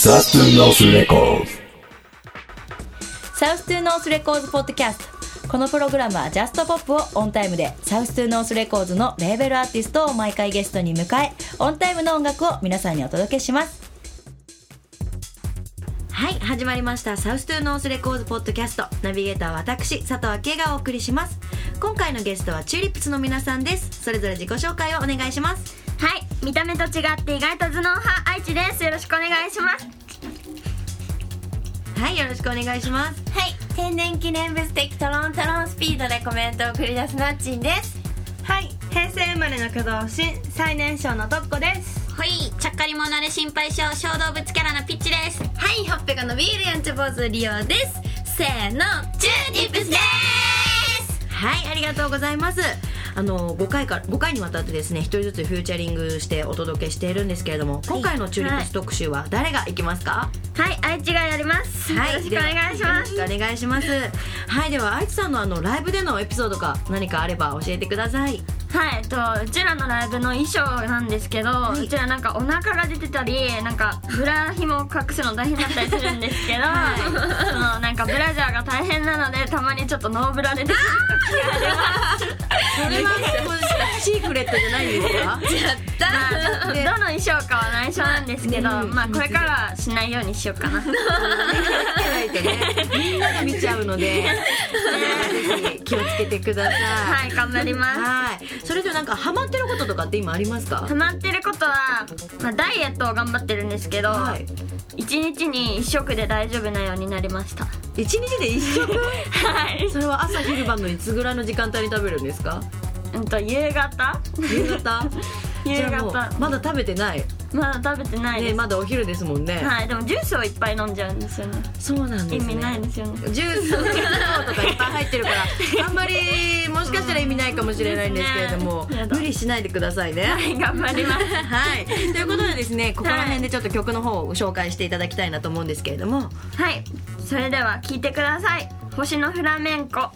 [0.00, 1.52] South to North Records。
[3.34, 4.98] South to North Records ポッドキャス
[5.42, 5.48] ト。
[5.48, 13.82] このプログラムは just pop をオンタイムで South to North Records のレーベルアーティストを毎回ゲストに迎えオンタイムの音楽を皆さんにお届けします。
[16.12, 17.16] はい始まりました。
[17.16, 18.84] South to North Records ポッドキャスト。
[19.02, 21.40] ナビゲーターは私佐藤明恵がお送りします。
[21.80, 24.02] 今回のゲストはチューリップスの皆さんです。
[24.02, 25.76] それぞれ自己紹介をお願いします。
[25.98, 28.82] はい見た目と違って意外と頭脳派愛知です。
[28.82, 29.86] よろしくお願いします。
[32.00, 33.22] はいよろしくお願いします。
[33.30, 33.54] はい。
[33.76, 37.96] 天然記念物的トロントロンスピードでコメントを繰り出すなっちんです。
[38.42, 38.70] はい。
[38.90, 42.12] 平成生まれの挙動不審最年少のとっこです。
[42.16, 42.52] ほい。
[42.58, 45.40] ちゃっかり者で心配性小動物キャラのピッチです。
[45.42, 45.88] はい。
[45.88, 48.36] ほっぺが伸びるやんちゃ坊主リオです。
[48.36, 48.80] せーの。
[49.18, 50.07] チューリップスです
[51.38, 52.60] はいありがとうございます。
[53.14, 60.30] あの5回から5回にわたってですね一人ずつフィーチャリングしてお届けしているんですけれども今回のチューリップス特集は誰がいきますか？
[60.56, 62.12] はい愛知がやります、はい。
[62.14, 63.14] よろしくお願いします。
[63.14, 63.88] よろしくお願いします。
[64.48, 71.86] はいでは愛知さんのあのライブでのエピソードが何かあれば教えてくださいはいえっとうちらのライブの衣装なんですけど、い。
[71.86, 76.62] うちらなんかお腹が出てたりなんかブラ紐を隠すの大変だったりするんですけど、
[77.50, 80.88] そのなんかブラジャーが大変なのでたまにちょっとノーブラで出てくる
[81.38, 83.30] 時がありますそ
[83.78, 85.38] れはシークレットじゃないんですか？
[85.98, 90.80] まあどの衣装かは内緒なんですけど、うんまあこれからはしないようにしようかな。
[90.80, 90.94] ね。
[92.96, 94.38] みんなが見ちゃうので、 ね。
[95.30, 96.82] ぜひ気をつけてください。
[96.82, 98.00] はい頑張ります。
[98.00, 100.76] はいそれではなんかハマってることとかって今ありますか？
[100.78, 102.06] ハマってることは、
[102.42, 104.46] まあ、ダイエットを頑張ってるんですけど、はい。
[104.96, 107.66] 一日に一食で大丈夫なようになりました。
[107.96, 108.92] 一日で一食？
[109.46, 109.88] はい。
[109.90, 112.60] それは朝昼晩のいつぐらいの時間帯に食べるんですか？
[113.14, 114.20] うんと夕方。
[114.38, 115.06] 夕方？
[115.64, 116.30] 夕方。
[116.38, 117.24] まだ食べてない？
[117.52, 121.62] まだ食べてないでねす、まだお昼ですもんね、はいでもジュースをいっぱい飲んじゃうんですよね。
[121.78, 122.36] そうなんですね。
[122.36, 123.32] 意味ないですよね。
[123.32, 123.78] ジュースの
[124.44, 125.36] とかいっぱい入ってるから
[125.86, 130.24] あんまりもしかしたら意味ないかもしれないんですけれども、ね無理しないでくださいね。
[130.24, 131.24] はい頑張ります。
[131.24, 136.30] はい、ということでですねここら辺でちょっと曲の方を紹介していただきたいなと思うんですけれども。
[136.56, 136.84] はい。
[137.24, 138.68] それでは聴いてください。
[138.96, 140.10] 星のフラメンコ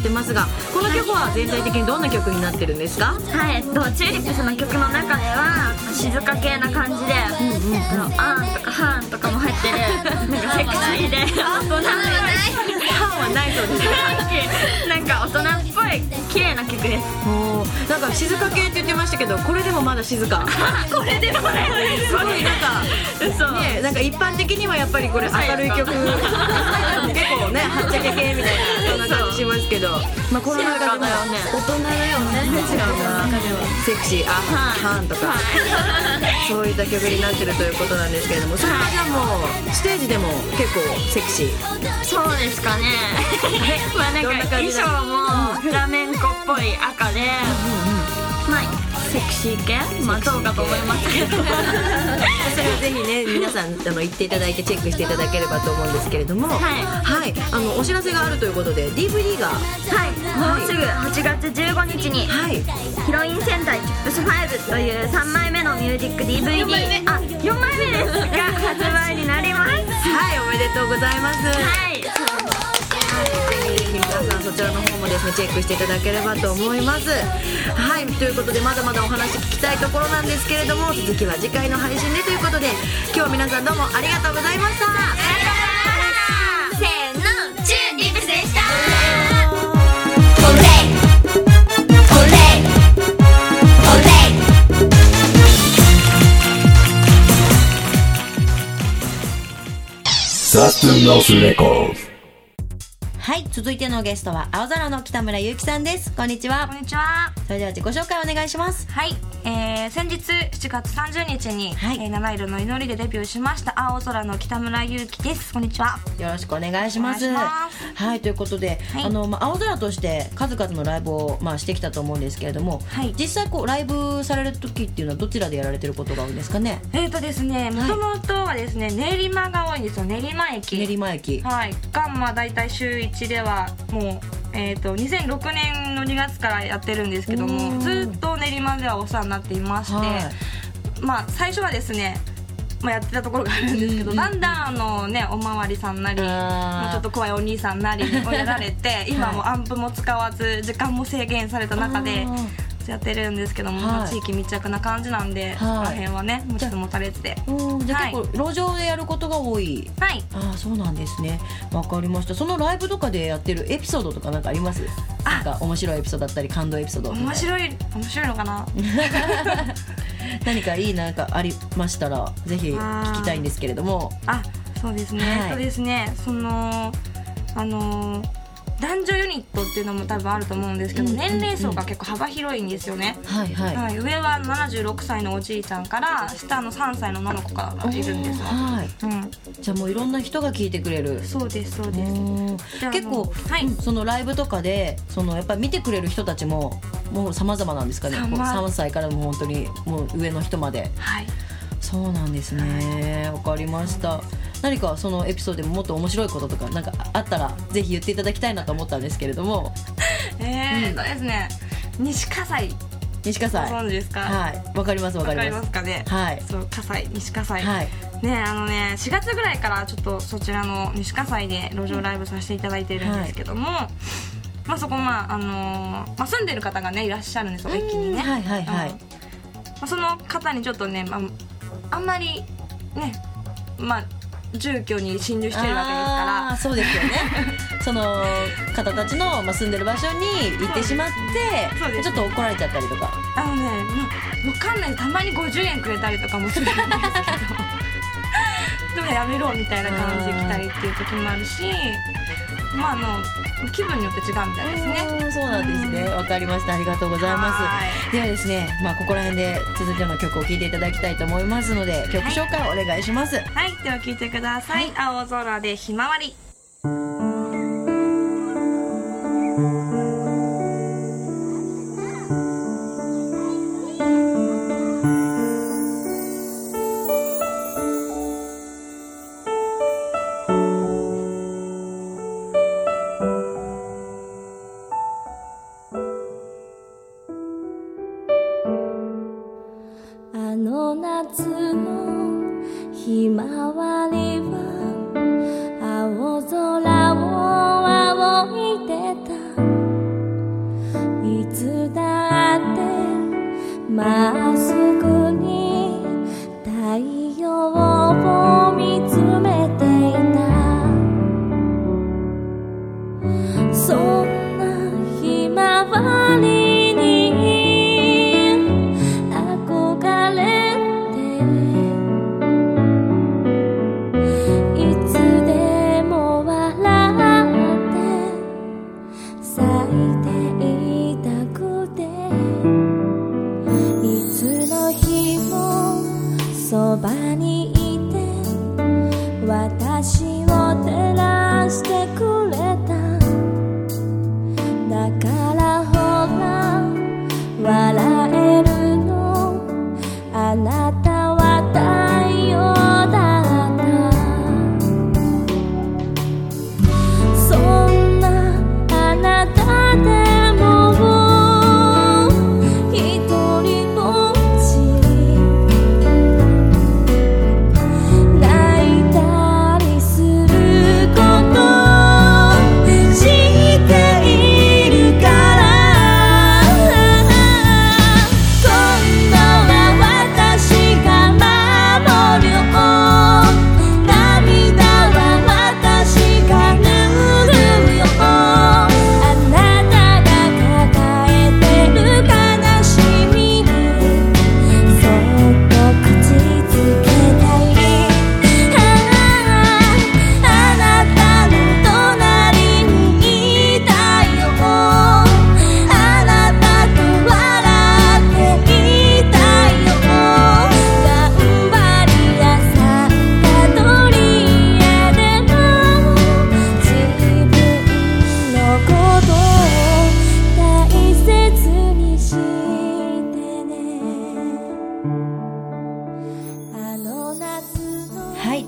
[0.00, 3.12] ってますがこの曲は全体的にどんな曲になってるんですか？
[3.14, 9.78] はい、えっと、チューリップスの曲の中では静か系な感じで、あのあーんとかはーんとかも入ってる
[10.30, 11.84] なんかセクシーで大人っぽい。
[13.00, 14.88] パンはないそうです。
[14.88, 16.02] なんか大人い。
[16.32, 17.04] 綺麗な曲です。
[17.26, 17.90] おー。
[17.90, 20.46] なんか静か系って言ってましたけどこれでもまだ静か。
[20.92, 21.68] これでもね
[22.08, 22.82] すごいなんか
[23.20, 23.50] 嘘。
[23.52, 25.90] ねなんか一般的にはやっぱりこれ明るい曲。
[25.90, 29.88] 結構ねはっちゃけ系みたいなそんな感じしますけど。
[30.30, 32.60] まあこの中でも大人だよね。
[32.70, 33.26] 違うな。
[33.84, 34.24] セクシー。
[34.28, 35.34] あはんとか。
[36.48, 40.28] そういった曲になってるということなんですけれどもそれはじゃあもうステージでも
[40.58, 40.80] 結構
[41.10, 42.04] セクシー。
[42.04, 42.84] そうですかね。
[43.96, 47.20] まあなんか衣装もフラメンコっぽい赤で、
[48.50, 50.04] まあセクシー系？
[50.04, 51.38] まあどうかと思いますけど。
[51.38, 56.48] それはぜひね 皆さんあの行っていただいてチェックしていただければと思うんですけれども。
[56.48, 56.84] はい。
[56.84, 57.34] はい。
[57.50, 59.48] あのお知らせがあるということで DVD が。
[59.48, 59.58] はい。
[60.36, 62.62] もうすぐ8月15日にはい。
[63.06, 68.12] ヒロイン戦隊チップス5という3枚目のミュージック DVD あ4枚目です。
[68.36, 69.70] が発売になります。
[69.72, 70.40] はい。
[70.40, 71.38] おめでとうございます。
[71.38, 72.02] はい。
[72.02, 72.10] ぜ
[73.90, 77.10] ひ皆さんそちらの方もですねチェックしていただければと思います。
[77.10, 82.68] はいということでまだまだお話聞きたいところなんですけれども続きは次回の配信でということで
[83.06, 84.86] 今日は皆さんどうもありがとうございました。
[86.78, 87.24] せーの
[87.64, 88.60] チューリップスでした。
[90.46, 90.62] オレイ
[92.10, 92.70] オレイ
[93.90, 94.40] オレイ
[100.06, 102.09] South to North Records
[103.40, 106.12] はい続いてのゲストは青空の北村ゆうきさんです。
[106.12, 106.68] こんにちは。
[106.68, 107.32] こんにちは。
[107.46, 108.86] それでは自己紹介お願いします。
[108.92, 111.98] はい、えー、先日7月30日に、はい。
[112.02, 115.52] えー七色の祈りでデビューしました青空の北村祐希です。
[115.52, 115.98] こんにちは。
[116.18, 117.26] よろしくお願いします。
[117.32, 119.04] はいということで、はい。
[119.04, 123.14] あのまあ青空として数々のライブをまあしてきたと思うんですけれども、はい。
[123.18, 126.82] 実際こうライブされる時っていうのはどちらでやられてることが多いんですかね？
[126.92, 130.04] えーとですねもともとはですね練馬が多いんですよ。
[130.04, 130.76] 練馬駅。
[130.76, 131.40] 練馬駅。
[131.40, 131.74] はい。
[131.92, 134.20] がまあ大体週1ではもう
[134.52, 137.50] えー、と2006年の2月からやってるんですけどうん。
[137.76, 140.30] もずっと練馬ではお世話になっていまして、は
[141.00, 141.00] い。
[141.00, 142.16] まあ最初はですね
[142.82, 152.36] まあ、やってたところがあるんですけど、うんだんだんあのねおまわりさんなりもうちょっと怖いお兄さんなりをやられて 今もアンプも使わず時間も制限された中であ
[152.90, 153.86] やってるんですけども、はい。
[153.98, 157.86] まあ地域密着な感じなんで、そこら辺はね持ちつ持たれつでうん。
[157.86, 158.14] じゃあはい。
[158.14, 159.90] 結構路上でやることが多い。
[160.00, 160.22] はい。
[160.34, 161.40] ああそうなんですね。
[161.72, 162.34] わかりました。
[162.34, 164.82] そのライブとかでやってるエピソードとかなんかあります？
[165.24, 168.66] なんか面白いエピソードだったり感動エピソード面白い面白いのかな？
[170.44, 174.10] 何かいいなんかありましたらぜひ聞きたいんですけれども。
[174.26, 174.42] あ
[174.80, 175.40] そうですね、はい。
[175.40, 176.12] えっとですね。
[176.24, 176.92] その
[177.54, 178.22] あの
[178.80, 189.04] 男女ユニットっていうのも多分あると思うんですけど、うん年齢層が結構幅広いんですよね、はいはい、はい、上は76歳のおじいちゃんから下の3歳の女の子がいるんですよ、はい。
[189.04, 189.30] うん、
[189.60, 191.22] じゃあもういろんな人が聞いてくれる。
[191.24, 192.90] そうですそうです。
[192.90, 193.66] 結構、はい。
[193.66, 196.80] うんそのライブとかでそのやっぱり見てくれる人たちも
[197.12, 198.16] もう様々なんですかね。
[198.16, 200.90] 様こう3歳からもう本当にもう上の人まで。
[200.96, 201.26] はい。
[201.80, 203.30] そうなんですね。
[203.32, 204.20] わかりました
[204.62, 209.72] 何かそのエピソードでももっと面白いこととかなんかあったらぜひ言っていただきたいなと思ったんですけれども。
[210.40, 211.48] えーとですね。
[211.98, 212.68] 西葛西。
[212.70, 212.76] ご
[213.24, 213.72] 西葛西。
[213.74, 214.20] 存知ですか？
[214.20, 214.78] はい。
[214.78, 216.04] わかりますわわかりまますすかね？
[216.08, 216.42] はい。
[216.48, 217.88] そう葛西西葛西、はい。
[218.22, 223.62] ねあのね4月ぐらいからちょっとそちらの西葛西で路上ライブさせていただいてるんですけども、
[224.66, 228.90] まあそこまああのーまあ、住んでる方がねいらっしゃるんですよ駅にね、はいはいはい。
[228.90, 228.96] うん。
[228.96, 228.98] ま
[229.82, 231.20] あ、その方にちょっとね、まあ、
[231.96, 232.42] あんまり
[232.94, 233.12] ね
[233.78, 234.04] まあ
[234.54, 237.10] 住居に侵入してるわけですかあーそうですよね。
[237.82, 238.24] その
[238.74, 240.26] 方たちの、まあ、住んでる場所に
[240.58, 241.14] 行ってしまって
[242.02, 243.12] ちょっと怒られちゃったりとか。
[243.36, 243.68] らあのね、ま
[244.02, 244.06] あ、
[244.48, 244.96] わかんない。
[244.96, 246.88] たまに50円くれたりとかもするんですけど。
[248.96, 251.72] でもやめろみたいな感じで来たりっていう時もあるし
[252.74, 255.06] まああの気分によって違うみたいですね。
[255.24, 256.08] うんそうなんですね。
[256.08, 256.74] わかりました。
[256.74, 263.76] ありがとうございまはすではですね、まあ、ここら辺で続いての曲を聴いていただきたいと思いますので曲紹介をお願いします、はい。
[263.82, 266.34] では聞いてください、青空でひまわり
[304.00, 304.69] っ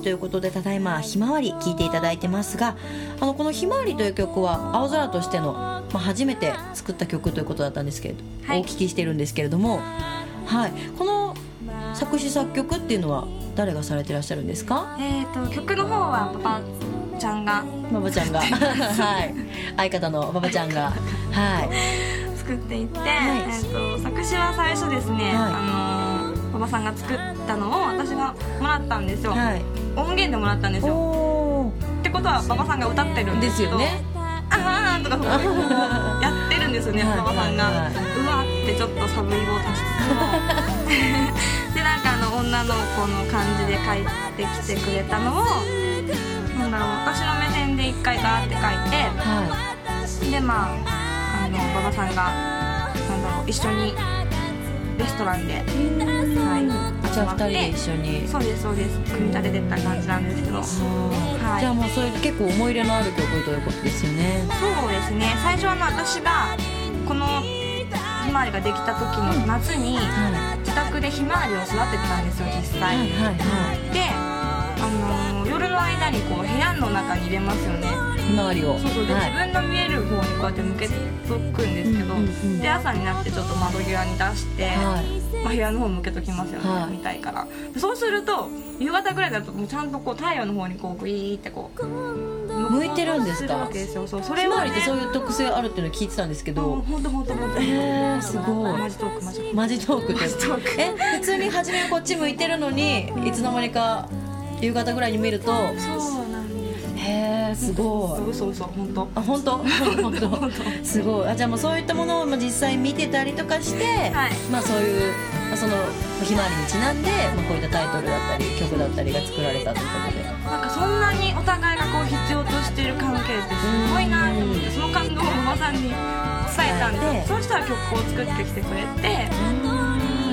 [0.09, 2.75] いうことでただいま「ひまわり」聴いていただいてますが
[3.19, 8.61] あのこの「ひまわり」という曲は青空としての、まあ、初めて作った曲ということだったんですけれど、はい。
[8.61, 9.79] お聞きしてるんですけれども、
[10.45, 11.35] はい、この
[11.93, 14.97] 作詞作曲っていうのは誰がされてらっしゃるんですか？
[14.99, 18.39] えっ、と曲の方はパパちゃんが馬場ちゃんが。
[18.41, 18.45] は
[19.21, 19.33] い。
[19.77, 20.91] 相方の馬場ちゃんが。
[21.31, 22.37] はい。
[22.37, 23.01] 作っていって、い。
[23.03, 25.33] えー、と作詞は最初ですね、はい。
[25.35, 27.17] あのー馬場さんが作っ
[27.47, 29.61] たのを私がもらったんですよ、はい
[29.95, 30.93] 音源でもらったんですよ。
[30.95, 34.13] おってことは馬場さんが歌ってるんですけどすよね。
[34.49, 35.27] あーとかこう
[36.21, 37.71] やってるんですよねはい馬場さんが、う
[38.27, 39.89] わってちょっとサブイボを足しつ
[41.71, 44.05] つ でなんかあの女の子の感じで書い
[44.37, 45.45] てきてくれたのを
[46.59, 49.73] なんだろう私の目線で一回ガーって書いては
[50.29, 52.23] でまああの馬場さんが
[53.09, 53.95] なんだろう一緒に
[54.97, 55.59] レストランで、は
[56.59, 58.27] い、いじゃあ2人で集一緒に。
[58.27, 58.99] そうですそうです。
[59.11, 60.63] 組み立ててった感じなんですけど。
[60.63, 60.87] そう。
[61.43, 61.59] はい。
[61.61, 64.47] じゃあもうそれ結構思い入れのある曲ということですよね
[64.93, 65.35] ですね。
[65.43, 66.55] 最初は私が
[67.05, 75.42] このひまわりができた時の夏には自宅でひまわりを育ててたんですよ実い際、はいはいはであの夜
[75.83, 77.87] の間にこう部屋の中に入れますよね。
[78.17, 78.79] いひまわりを。
[78.79, 79.05] そうそう。
[79.05, 79.31] で、はい。
[79.31, 82.59] 自分の見える方にこうやって向けとくんですけど、うんうんうん。
[82.59, 85.35] で朝になってちょっと窓際に出して、はい。
[85.43, 86.91] まあ、部屋の方向けときますよね、はい。
[86.91, 87.47] 見たいから
[87.77, 88.47] そうすると
[88.79, 93.69] 夕方ぐらいだともうちゃんとこう太陽の方にこうグイーってこう向いてるんですか？
[93.93, 96.61] そうそれひまをねわりってそういう特性あるっていうのを聞いてたんですけど。
[96.61, 98.77] ほんとほんとほんとへーすごい。
[98.77, 99.55] マジトークマジトーク。
[99.55, 100.15] マジトークっ
[100.77, 104.07] え普通に初めこっち向いてるのにいつの間にか
[104.63, 105.65] 夕方ぐらいに見るとそう
[106.31, 106.87] なんです。
[106.95, 108.29] へえすごい。
[108.29, 109.09] 嘘嘘本当。
[109.15, 109.57] あ本当？
[110.01, 110.49] 本当。
[110.83, 111.27] すごい。
[111.27, 114.31] あじゃあもうそういったものをまあ実際見てたりとかして、はい。
[114.51, 115.11] まあそういう
[115.49, 115.73] まあその
[116.23, 120.23] ひまわりにちなんで、まあ、こういったタイトルだったり曲だったりが作られたということで。
[120.23, 125.91] なんかそんなにお互いがこう必要としてる関係ってすごいなと思ってその感動をおばさんに伝
[126.77, 129.27] えたんでそうしたら曲を作ってきてくれて。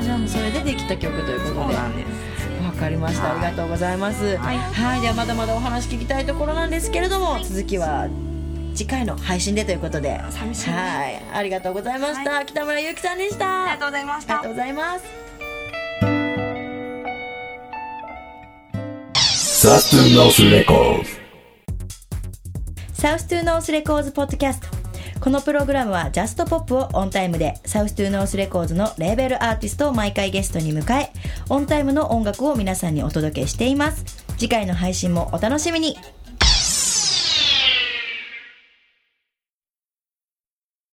[0.00, 1.74] じゃあもうそれでできた曲ということで。
[1.74, 2.06] そうなんです。
[2.06, 2.19] わ
[2.80, 3.32] かりました。
[3.32, 4.36] ありがとうございます。
[4.38, 4.58] はい。
[4.58, 5.00] はい。
[5.02, 8.08] ではまだまだお話聞きたいところなんですけれども続きは
[8.74, 10.18] 次回の配信でということで。
[10.30, 10.70] 寂しい。
[10.70, 11.22] はい。
[11.32, 13.64] ありがとうございました、北村ゆうきさんでした。
[13.64, 14.40] ありがとうございました。
[14.40, 15.04] ありがとうございます。
[19.66, 21.20] Saturn North Records.
[22.94, 24.68] サウストゥーノースレコーズポッドキャスト。
[25.20, 31.12] このプログラムは just pop をオンタイムで South to North Records のレーベルアーティストを毎回ゲストに迎え
[31.50, 34.04] オンタイムの音楽を皆さんにお届けしています。
[34.38, 35.96] 次回の配信もお楽しみに。